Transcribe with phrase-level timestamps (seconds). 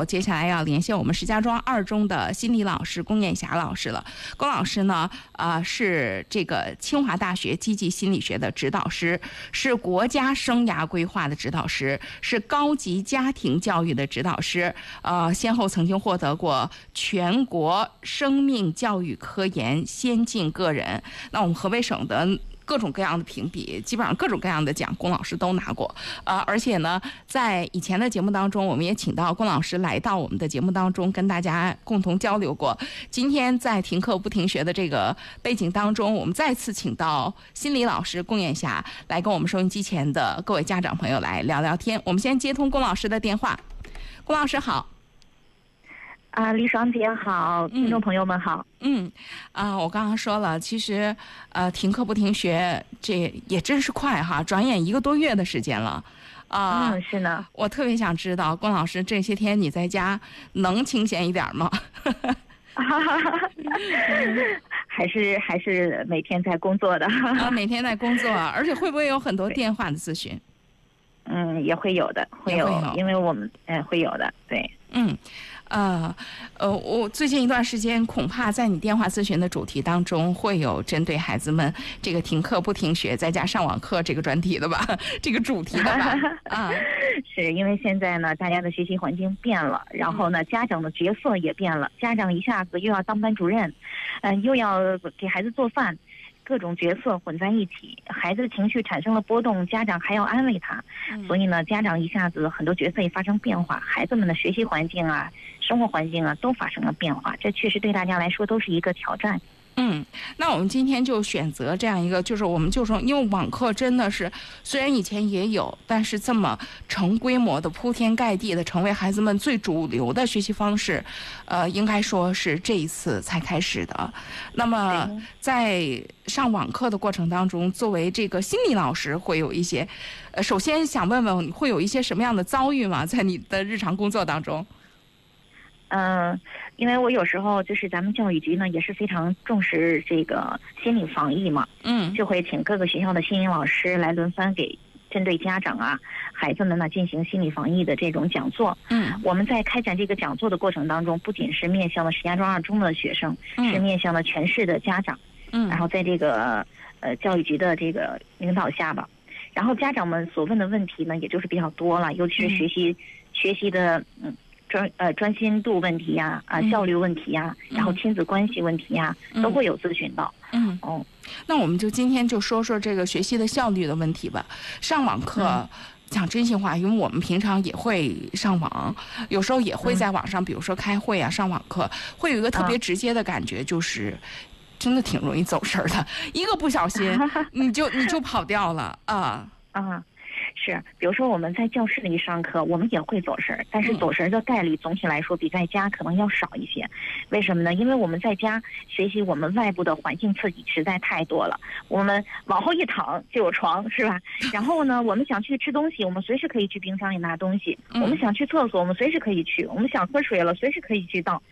[0.00, 4.02] 我接下来要连线我们石家庄二中的心理老师龚艳霞老师了。
[4.38, 9.20] 龚老师呢，啊，是这个清华大学积极心理学的指导师，
[9.52, 14.74] 是国家生涯规划的指导师，是高级家庭教育的指导师。
[15.02, 21.02] 呃，先后曾经获得过全国生命教育科研先进个人。
[21.30, 22.26] 那我们河北省的。
[22.70, 25.92] 各种各样的评比，基本上各种各样的奖，龚老师都拿过。
[26.22, 32.78] 呃，而且呢，在以前的节目当中，我们也请到龚老师来到我们的节目当中，跟大家共同交流过。
[33.10, 42.00] 今天在停课不停学的这个背景当中，我们再次请到心理老师龚艳霞来跟我们收音机前的各位家长朋友来聊聊天。
[42.04, 43.58] 我们先接通龚老师的电话。
[44.22, 44.99] 龚老师好。
[46.30, 48.64] 啊，李爽姐好，听众朋友们好。
[48.80, 49.10] 嗯，
[49.52, 51.14] 啊，我刚刚说了，其实，
[51.50, 56.02] 呃，停课不停学，这也真是快哈，转眼一个多月的时间了。
[56.48, 57.44] 啊，嗯，是呢。
[57.52, 60.18] 我特别想知道，龚老师这些天你在家
[60.52, 61.68] 能清闲一点吗？
[64.86, 67.06] 还是还是每天在工作的。
[67.06, 70.40] 啊，每天在工作， 而且会不会有很多电话的咨询？
[71.24, 74.70] 嗯，也会有的，会有，因为我们，嗯，会有的，对。
[74.92, 75.16] 嗯。
[75.70, 76.14] 呃，
[76.58, 84.84] 呃，我最近一段时间恐怕在你电话咨询的主题当中会有针对孩子们这个停课不停学在家上网课这个专题的吧？
[85.22, 86.14] 这个主题的吧？
[86.50, 86.72] 啊，
[87.34, 93.72] 是因为现在呢，大家的学习环境变了，然后呢，家长的角色也变了，家长一下子又要当班主任，
[94.22, 94.80] 嗯，又要
[95.16, 95.96] 给孩子做饭。
[96.44, 100.82] 各种角色混在一起，孩子的情绪产生了波动，家长还要安慰他，
[101.26, 109.40] 所以呢，家长一下子很多角色也发生变化，孩子们的学习环境啊、生活环境啊都发生了变化，这确实对大家来说都是一个挑战。
[109.82, 110.04] 嗯，
[110.36, 114.30] 那我们今天就选择这样一个，就是我们就说，因为网课真的是，
[114.62, 121.02] 虽然以前也有，但是这么成规模的、铺天盖地的，成为孩子们最主流的学习方式，
[121.46, 124.12] 呃，应该说是这一次才开始的。
[124.52, 125.08] 那么
[125.40, 129.88] 在上网课的过程当中，作为这个心理老师，会有一些，
[130.32, 133.06] 呃，首先想问问，会有一些什么样的遭遇吗？
[133.06, 134.66] 在你的日常工作当中？
[135.90, 136.40] 嗯，
[136.76, 144.78] 因为我有时候就是咱们教育局呢也是非常重视这个心理防疫嘛，嗯，就会请各个学校的心理老师来轮番给
[145.10, 145.98] 针对家长啊、
[146.32, 148.78] 孩子们呢进行心理防疫的这种讲座。
[148.88, 155.18] 嗯，我们在开展这个讲座的过程当中，不仅是面向了石家庄二中的学生，是面向了全市的家长。
[155.50, 156.64] 嗯，然后在这个
[157.00, 159.08] 呃教育局的这个领导下吧，
[159.52, 162.96] 然后家长们所问的问题呢，也就是比较多了，尤其是学习
[163.32, 164.32] 学习的嗯。
[164.70, 170.32] 专呃专心度问题呀，啊效率问题呀，然后亲子关系问题呀，都会有咨询到。
[170.52, 170.78] 嗯。
[170.80, 171.04] 哦，
[171.46, 174.46] 那我们就今天就说说这个学习的效率的问题吧。
[174.80, 175.68] 上网课
[176.08, 178.94] 讲真心话，因为我们平常也会上网，
[179.28, 184.16] 有时候也会在网上，比如说开会啊，上网课会有一个特别直接的感觉，就是
[184.78, 187.18] 真的挺容易走神的，一个不小心
[187.52, 189.46] 你就你就跑掉了啊。
[189.72, 190.02] 啊。
[190.54, 196.88] 是，比如说我们在教室里上课，我们也会走神儿，但是走神儿的概率总体来说比在家可能要少一些。
[197.30, 197.72] 为什么呢？
[197.74, 201.58] 因为我们在家学习，我们外部的环境刺激实在太多了。
[201.88, 204.20] 我们往后一躺就有床，是吧？
[204.52, 211.42] 然后呢，我们想去吃东西，我们随时可以去冰箱里拿东西；我们想去厕所，我们随时可以去；我们想喝水了，随时可以去倒。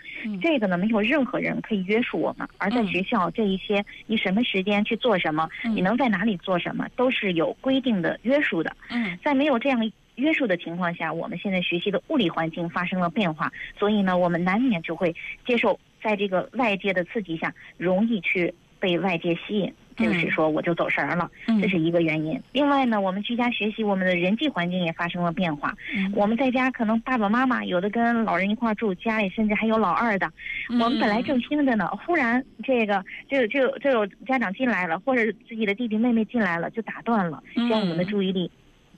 [0.43, 2.47] 这个呢，没有任何人可以约束我们。
[2.59, 8.77] 而在学校，这一些你什么时间去做什么，你能在哪里做什么，都是有规定的约束的。
[9.23, 15.15] 在没有这样约束的情况下，我们现在学习的物理环境发生了变化，所以呢，我们难免就会
[15.47, 22.41] 接受在这个外界的刺激下，容易去被外界吸引，就是说我就走神儿了，这是一个原因。
[22.53, 25.73] 另外呢，我们居家学习，我们的人际环境也发生了变化。
[26.15, 30.29] 我们在家可能爸爸妈妈有的跟老人一块住，家里甚至还有老二的。
[30.71, 38.51] 我们本来正听着呢，忽然这个就就就有家长进来了，或者自己的弟弟妹妹进来了，就打断了，将我们的注意力。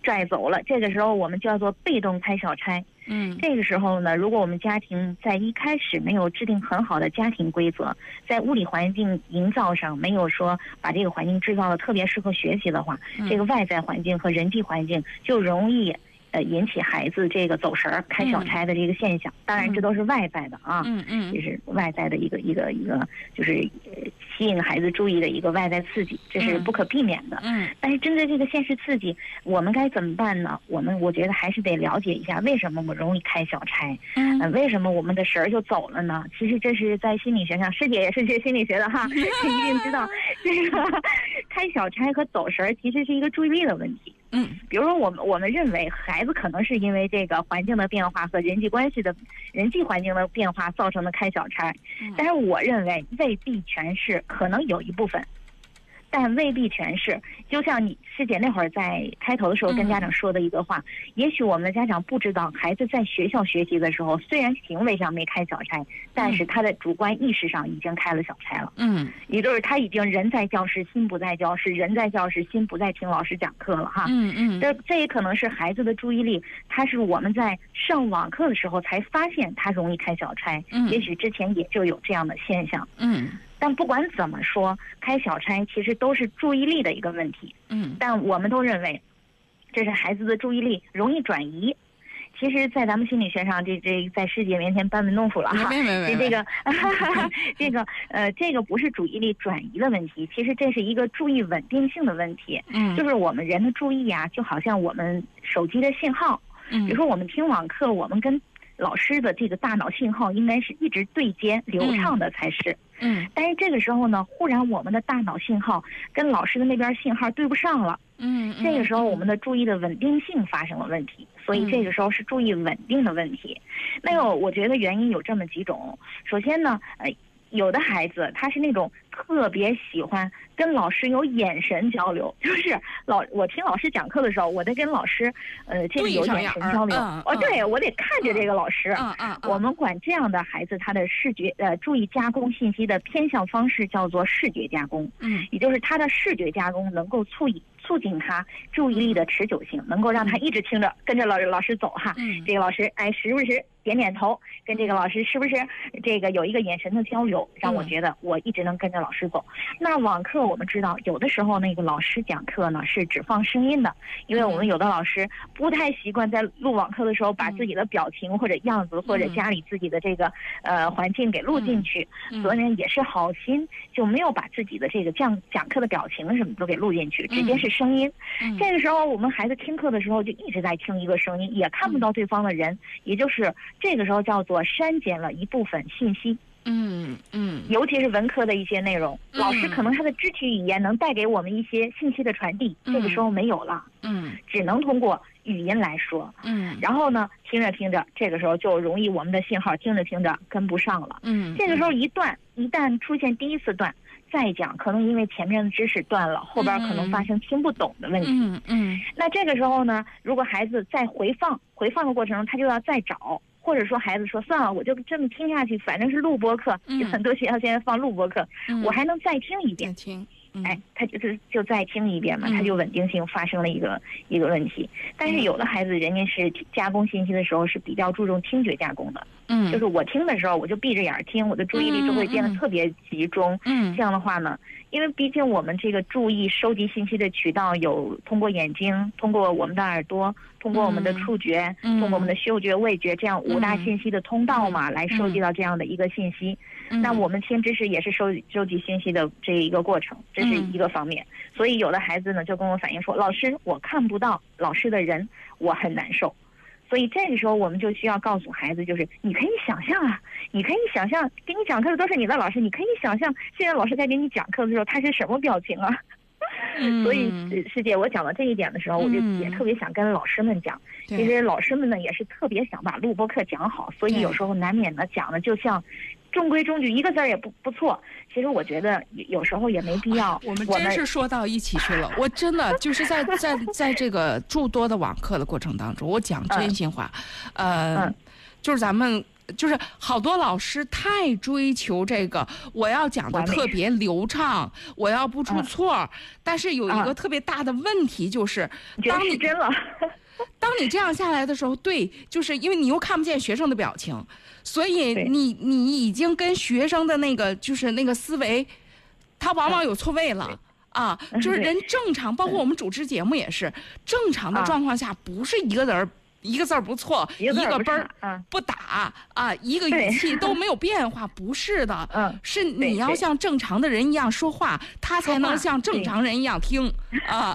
[0.03, 2.84] 拽走了，这个时候我们叫做被动开小差。
[3.06, 7.97] 嗯，这个时候呢，如果我们家庭在一开始没有制定很好的家庭规则，
[8.28, 12.98] 在物理环境营造上没有说把这个环境制造的特别适合学习的话，
[13.28, 15.95] 这个外在环境和人际环境就容易。
[16.33, 23.04] 呃，引起孩子这个走神儿、开小差的这个现象，当然这都是外在的啊，嗯嗯，就是外在的一个一个一个，
[23.34, 23.69] 就是
[24.41, 27.39] 吸引孩子注意的一个外在刺激，这是不可避免的。
[27.42, 29.15] 嗯，但是针对这个现实刺激，
[29.45, 30.59] 我们该怎么办呢？
[30.66, 33.95] 我们我觉得还是得了解一下，为什么我容易开小差？
[34.16, 36.25] 嗯，为什么我们的神儿就走了呢？
[36.39, 40.09] 其实这是在心理学上，师姐也是学心理学的哈， 一定知道
[40.43, 41.03] 这个
[41.51, 44.15] 开小差和走神儿其实是一个注意力的问题。
[44.32, 49.15] 嗯，比如说我们我们认为孩子可能是因为这个环境的变化和人际关系的
[49.53, 51.74] 人际环境的变化造成的开小差，
[52.16, 55.24] 但是我认为未必全是，可能有一部分。
[56.10, 60.83] 但未必全是，就像你师姐那会儿在开头的时候跟家长说的一个话，
[61.15, 68.72] 也许我们的家长不知道，孩子在学校学习的时候，虽然行为上没开小差，但是他的主观意识上已经开了小差了。
[68.77, 74.07] 嗯，也就是他已经人在教室，心不在教室；人在教室，心不在听老师讲课了哈。
[74.09, 80.60] 嗯嗯，这这也可能是孩子的注意力，他是我们在上网课的时候才发现他容易开小差。
[80.72, 82.86] 嗯，也许之前也就有这样的现象。
[82.98, 83.28] 嗯。
[83.60, 87.54] 但不管怎么说，开小差其实都是注意力的一个问题。
[87.68, 89.01] 嗯，但我们都认为，
[89.72, 91.77] 这是孩子的注意力容易转移。
[92.39, 95.68] 其实，在咱们心理学上，这这在师姐面前班门弄斧了哈。
[95.68, 96.16] 没没没。
[96.16, 96.47] 这个，
[97.59, 102.62] 这个呃，这个不是注意力转移的问题，其实这是一个注意稳定性的问题。
[102.68, 102.97] 嗯。
[102.97, 106.41] 就是我们人的注意啊，就好像我们手机的信号。
[106.71, 106.86] 嗯。
[106.86, 108.41] 比如说，我们听网课，我们跟
[108.78, 112.71] 老师的这个大脑信号应该是一直对接、流畅的才是。
[112.71, 112.77] 嗯，
[113.34, 115.82] 但是这个时候呢，忽然我们的大脑信号
[116.12, 117.98] 跟老师的那边信号对不上了。
[118.22, 123.58] 嗯，这个时候我们的注意的稳定性发生了问题，所以这个时候是注意稳定的问题。
[124.02, 127.10] 那个我觉得原因有这么几种，首先呢，呃，
[127.50, 130.30] 有的孩子他是那种特别喜欢。
[130.56, 135.32] 跟老师有眼神交流，就是老我听老师讲课的时候，我得跟老师，
[135.64, 136.94] 呃，这个有眼神交流。
[137.24, 138.91] 哦，对，我得看着这个老师。
[138.98, 139.38] 嗯嗯。
[139.44, 145.10] 我们管这样的孩子，他的视觉呃注意加工信息的偏向方式叫做视觉加工。
[145.20, 145.47] 嗯。
[145.50, 152.14] 也就是他的视觉加工能够促引促进他注意力的持久性，能够让他一直听着跟着老老师走哈。
[152.18, 152.44] 嗯。
[152.44, 155.54] 这个老师哎，时不时点点头，跟这个老师是不是
[156.03, 159.42] 这个有一个眼神的交流，让我觉得我一直能跟着老师走。
[159.78, 160.41] 那网课。
[160.50, 163.94] 我们知道，有的时候那个老师讲课呢是只放声音的，
[164.27, 172.09] 因为我们有的老师不太习惯在录网课的时候把自己的表情或者样子或者家里自己的这个呃环境给录进去，
[172.42, 178.10] 所以呢也是好心就没有把自己的这个讲讲课的表情什么都给录进去，直接是声音。
[178.59, 186.36] 这个时候我们孩子听课的时候就一直在听一个声音，也看不到对方的人，也就是这个时候叫做删减了一部分信息。
[186.66, 203.92] 嗯嗯，尤其是文科的一些内容，老师可能他的肢体语言能带给我们一些信息的传递，这个时候没有了，嗯，只能通过语音来说，嗯，然后呢，听着听着，这个时候就容易我们的信号听着听着跟不上了，嗯，这个时候一断，一旦出现第一次断，
[204.30, 213.41] 再讲可能因为前面的知识断了，后边可能发生听不懂的问题，嗯嗯，那这个时候呢，如果孩子在回放回放的过程中，他就要再找。
[213.60, 216.78] 或者说孩子说算了，我就这么听下去，反正是录播课，
[217.12, 218.47] 很多学校现在放录播课，
[218.84, 219.95] 我还能再听一遍。
[219.95, 220.27] 听，
[220.65, 224.89] 哎，他就是就再听一遍嘛，他就稳定性发生了一个一个问题。
[225.16, 233.58] 但是有的孩子，人家是加工信息的时候是比较注重听觉加工的，嗯，就是我听的时候，我就闭着眼听，我的注意力就会变得特别集中。
[233.64, 234.56] 嗯，这样的话呢。
[234.91, 246.58] 因为毕竟我们这个注意收集信息的渠道有通过眼睛、通过我们的耳朵、通过我们的触觉、通过我们的嗅觉、味觉这样五大信息的通道嘛，来收集到这样的一个信息。
[246.88, 251.24] 那我们听知识也是收收集信息的这一个过程，这是一个方面。
[251.54, 256.35] 所以有的孩子呢就跟我反映说：“老师，我看不到老师的人，我很难受。”
[256.90, 265.97] 所以这个时候，我们就需要告诉孩子，就是你可以想象啊，你可以想象，给你讲课的都是你的老师，你可以想象，现在老师在给你讲课的时候，他是什么表情啊？
[267.05, 267.31] 所以
[267.73, 275.83] 师姐，我讲到这一点的时候，我就也特别想跟老师们讲，其实老师们呢也是特别想把录播课讲好，所以有时候难免呢讲的就像。
[276.33, 278.01] 中规中矩，一个字儿也不不错。
[278.33, 280.41] 其实我觉得有时候也没必要。
[280.47, 282.11] 我们真是说到一起去了。
[282.17, 287.11] 我真的就是在在在这个诸多的网课的过程当中，我讲真心话，
[287.55, 288.13] 呃，
[288.63, 289.25] 就是咱们
[289.57, 296.09] 就是好多老师太追求这个，我要讲的特别流畅，我要不出错。
[296.43, 298.71] 但是有一个特别大的问题就是，
[299.09, 299.69] 当你真了。
[300.59, 304.25] 当你这样下来的时候，对，就是因为你又看不见学生的表情，
[304.62, 308.67] 所以你你已经跟学生的那个就是那个思维，
[309.38, 310.59] 他往往有错位了。
[310.90, 311.19] 啊。
[311.40, 313.73] 就是人正常，包括我们主持节目也是
[314.05, 316.11] 正常的状况下，不是一个人
[316.42, 326.92] 一个字儿不错，一个分儿不打啊，一个语气都 没有变化，不是的，嗯，是你要像正常的人一样说话，他才能像正常人一样听
[327.28, 327.54] 啊。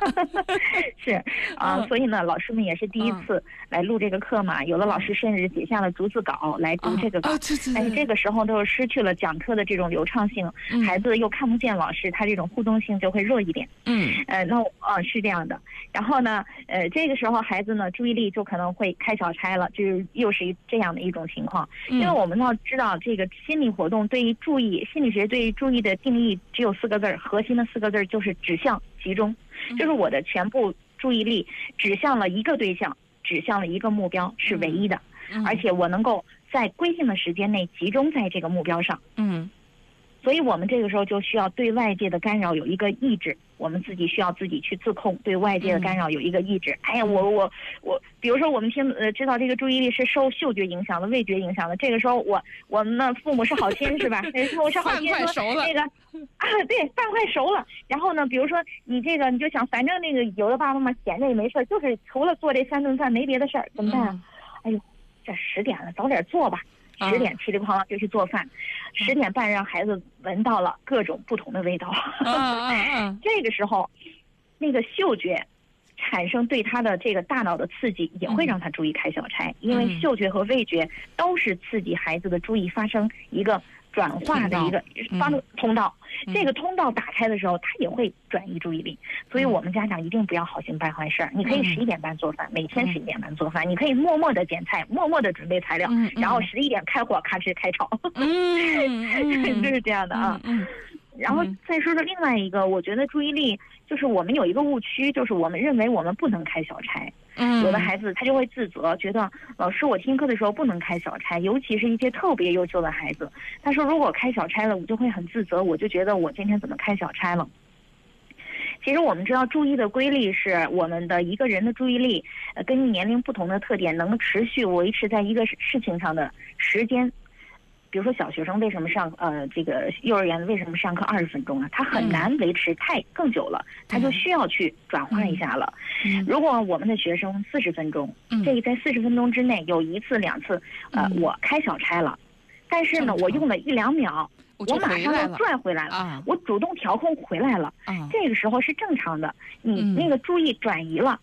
[0.98, 1.24] 是
[1.58, 7.32] 啊，所以呢，老师们也是第一次来录这个课嘛，有的老师甚至写下了逐字稿来读这个稿，
[7.76, 10.52] 哎，这个时候都是失去了讲课的这种流畅性，
[10.86, 13.68] 孩子又看不见老师，他这种互动性就会弱一点。
[13.86, 15.60] 嗯，呃，那呃是这样的，
[15.92, 29.36] 然后呢，呃，这个时候孩子呢注意力就可能会开小差了，就是又是一这样的一种情况，因为我们要知道这个心理活动对于注意心理学对于注意的定义只有四个字儿，核心的四个字儿就是指向集中，
[29.80, 35.00] 就是我的全部注意力指向了一个对象，指向了一个目标是唯一的，
[35.46, 39.00] 而且我能够在规定的时间内集中在这个目标上。
[39.16, 39.50] 嗯。
[40.24, 46.78] 所以我们这个时候就需要对外界的干扰有一个抑制，我们自己需要自己去自控，对外界的干扰有一个抑制。
[46.82, 51.76] 哎呀，我我我，比如说我们听呃知道这个注意力是受嗅觉影响的，味觉影响的。
[51.78, 54.22] 这个时候我我们的父母是好心是吧？
[54.54, 57.66] 父母是好心说那个啊，对，饭快熟了。
[57.88, 64.20] 然后呢，比如说你这个你就想，反正那个有的爸爸妈妈闲着也没事就是除了做这三顿饭没别的事儿，怎么办啊？
[64.64, 64.80] 哎呦，
[65.24, 66.62] 这十点了，早点做吧。
[67.00, 68.50] 十点噼里啪啦就去做饭，
[68.94, 71.94] 十点半让孩子闻到了各种不同的味道。
[73.22, 73.90] 这个时候，
[74.58, 75.46] 那个嗅觉
[75.98, 83.62] 产生对他的这个大脑的刺激，也会让他注意开小差，因为嗅觉和味觉都是刺激孩子的注意发生一个。
[83.96, 84.84] 转化的一个
[85.18, 85.96] 方通道，
[86.34, 89.00] 这个通道打开的时候，他也会转移注意力。
[89.32, 91.32] 所以我们家长一定不要好心办坏事儿。
[91.34, 97.90] 你可以十一点半做饭，每天十一点半做饭，你可以默默的点菜，默默的准备材料，然后十一点开火，咔哧开炒。
[98.16, 100.40] 嗯， 就是这样的啊。
[101.18, 107.10] 然后再说说另外一个，我觉得注意力就是我们有一个误区，就是我们认为我们不能开小差。
[107.38, 117.48] 嗯，有的孩子他就会自责，觉得老师我听课的时候不能开小差，尤其是一些特别优秀的孩子，他说如果开小差了，我就会很自责，我就觉得我今天怎么开小差了。
[118.84, 122.24] 其实我们知道，注意的规律是我们的一个人的注意力，
[122.54, 127.12] 呃，根据年龄不同的特点，能持续维持在一个事情上的时间。
[127.96, 131.70] 比如说小学生为什么上呃这个幼儿园为什么上课二十分钟啊？
[131.72, 135.74] 他很难维持太更久了，他就需要去转换一下了。
[136.28, 140.62] 如果我们的学生四十分钟，这个在四十分钟之内有一次两次，
[140.92, 142.20] 呃，我开小差了，
[142.68, 147.74] 但是呢，我用了一两秒，我马上要拽回来了，我主动调控回来了，
[148.12, 151.18] 这个时候是正常的，你那个注意转移了。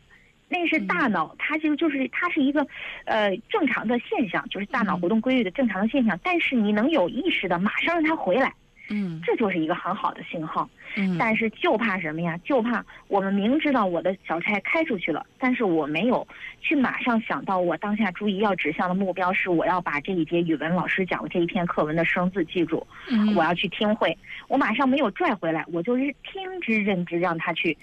[0.52, 2.66] 那是大脑，它就就是它是一个，
[3.06, 6.18] 呃，正常的现象，就是大脑活动规律的正常的现象。
[6.22, 8.52] 但是你能有意识的马上让它回来，
[8.90, 10.68] 嗯，这就是一个很好的信号。
[10.94, 12.38] 嗯，但是就怕什么呀？
[12.44, 16.28] 就怕我们明知道我的小差开出去了，但是我没有
[16.60, 22.86] 去马上想到我当下注意要指向的目标是我要把这一节语文老师讲的这一篇课文的生字记住，
[23.34, 24.14] 我要去听会，
[24.48, 27.74] 我马上没有拽回来，我就是听之任之让他去。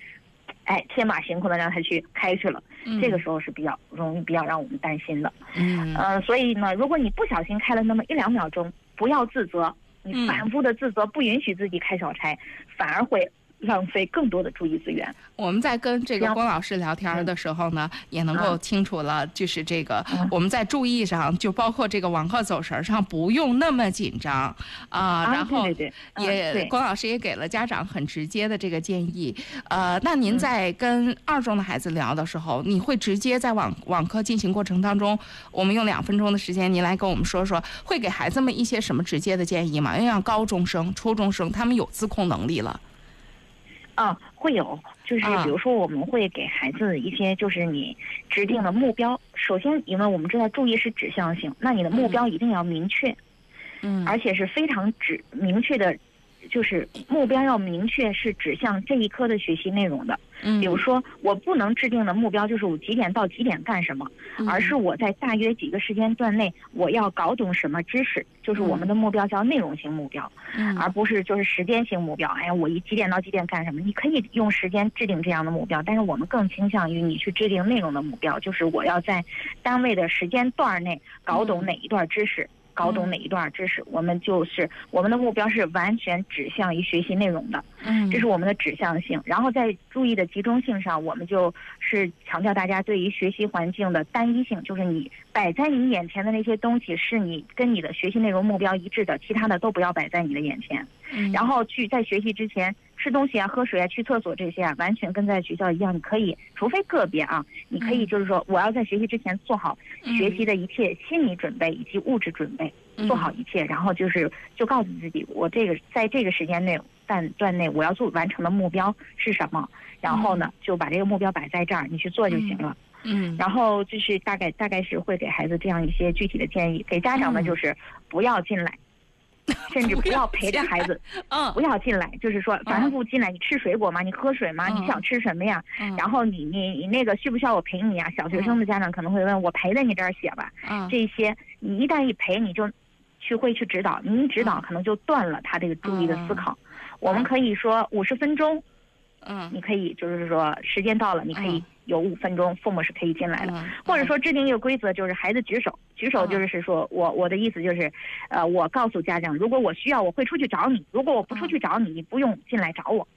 [0.69, 2.61] 哎，天马行空的让他去开去了，
[3.01, 5.33] 这个时候是比较容易、比较让我们担心的。
[5.55, 12.37] 嗯，呃，所以呢，如果你不小心开了那么一两秒钟，不要自责，你反复的自责，不允许自己开小差，
[12.77, 13.27] 反而会。
[13.59, 15.13] 浪费更多的注意资源。
[15.35, 24.53] 我们在跟这个郭老师聊天的时候呢，也能够清楚了，就是这个我们在注意上，就包括这个网课走神上，不用那么紧张
[24.89, 25.33] 啊。
[25.33, 25.65] 然后
[26.17, 29.35] 也郭老师也给了家长很直接的这个建议。
[29.69, 35.17] 呃，那您在跟二中的孩子聊的时候，你会直接在网网课进行过程当中，
[35.51, 39.95] 我们用两分钟的时间，您来跟我们说说，会给孩子们一些什么直接的建议吗？
[39.97, 42.79] 因为像高中生、初中生，他们有自控能力了。
[43.99, 47.97] 啊，会有，就是比如说，我们会给孩子一些，就是你
[48.29, 49.19] 制定的目标。
[49.35, 53.13] 首先，因为我们知道注意是指向性，那你的目标一定要明确，
[53.81, 55.97] 嗯，而且是非常指明确的。
[56.49, 60.19] 就是目标要明确，是指向这一科的学习内容的。
[60.41, 64.09] 嗯，比如说，我不能制定的目标就是我几点到几点干什么，
[64.47, 70.31] 而是我在大约几个时间段内我要搞懂什么知识，就是我们的目标叫内容型目标，
[70.79, 72.29] 而不是就是时间型目标。
[72.29, 73.81] 哎呀，我一几点到几点干什么？
[73.81, 79.23] 你可以用时间制定这样的目标，但是我们更倾向于你去制定内容的目标，就是我要在
[79.61, 82.49] 单位的时间段内搞懂哪一段知识。
[82.79, 89.21] 搞懂哪一段知识，我们就是我们的目标是完全指向于学习内容的，嗯，这是我们的指向性。
[89.25, 100.87] 然后在注意的集中性上，我们就是强调大家对于学习环境的单一性，就是你摆在你眼前的那些东西是你跟你的学习内容目标一致的，其他的都不要摆在你的眼前。
[101.11, 105.95] 嗯然后去在学习之前吃东西啊、喝水啊、去厕所这些啊，完全跟在学校一样。
[105.95, 112.71] 你可以，除非个别啊，你可以就是说，我要在学习之前做好学习的一切心理准备以及物质准备，
[113.07, 116.77] 做好一切，然后就是就告诉自己，我这个在这个时间内
[117.07, 119.67] 段段内我要做完成的目标是什么，
[120.01, 122.75] 然后呢就把这个目标摆在这儿，你去做就行了。
[123.05, 127.73] 嗯，然后就是大概大概是会给孩子这样一些具体的建议，给家长呢就是
[128.09, 128.77] 不要进来。
[129.73, 133.31] 甚至不要陪着孩子，嗯，不要进来，就是说反正不进来。
[133.31, 134.01] 你吃水果吗？
[134.01, 134.67] 你喝水吗？
[134.67, 135.63] 你想吃什么呀？
[135.97, 138.11] 然后你你你那个需不需要我陪你呀？
[138.17, 140.51] 小学生的家长可能会问我陪在你这儿写吧。
[140.89, 142.69] 这些你一旦一陪，你就
[143.19, 146.57] 去会去指导，你一指导可能就断了他这个注意的思考。
[146.99, 148.61] 我们可以说五十分钟。
[149.25, 153.53] 嗯，你可以就是说时间到了，你可以有五分钟，父母是可以进来的，
[153.85, 157.91] 或者说制定一个规则，就是孩子举手，举手就是说我我的意思就是，
[158.29, 163.07] 呃，我告诉家长，如果我需要，我会出去找你；如果我不出去找你，你不用进来找我。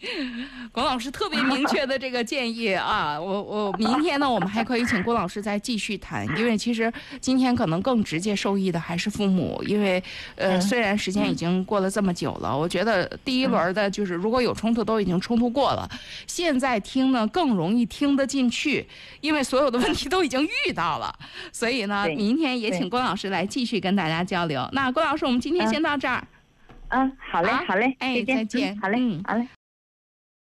[0.70, 10.02] 龚老师特别明确的这个建议啊， 我我明天呢，我们还可以请郭老师再继续谈，因为其实今天可能更直接受益的还是父母，因为
[10.36, 15.88] 呃，虽然时间已经过了这么久了，我觉得第一轮的就是如果有冲突都已经冲突过了，
[16.26, 18.86] 现在听呢更容易听得进去，
[19.22, 21.14] 因为所有的问题都已经遇到了，
[21.50, 24.68] 所以呢，明天也请郭老师来继续跟大家交流。
[24.72, 26.22] 那郭老师，我们今天先到这儿。
[26.88, 29.48] 嗯，好嘞，好嘞，哎，再见，好嘞，好嘞。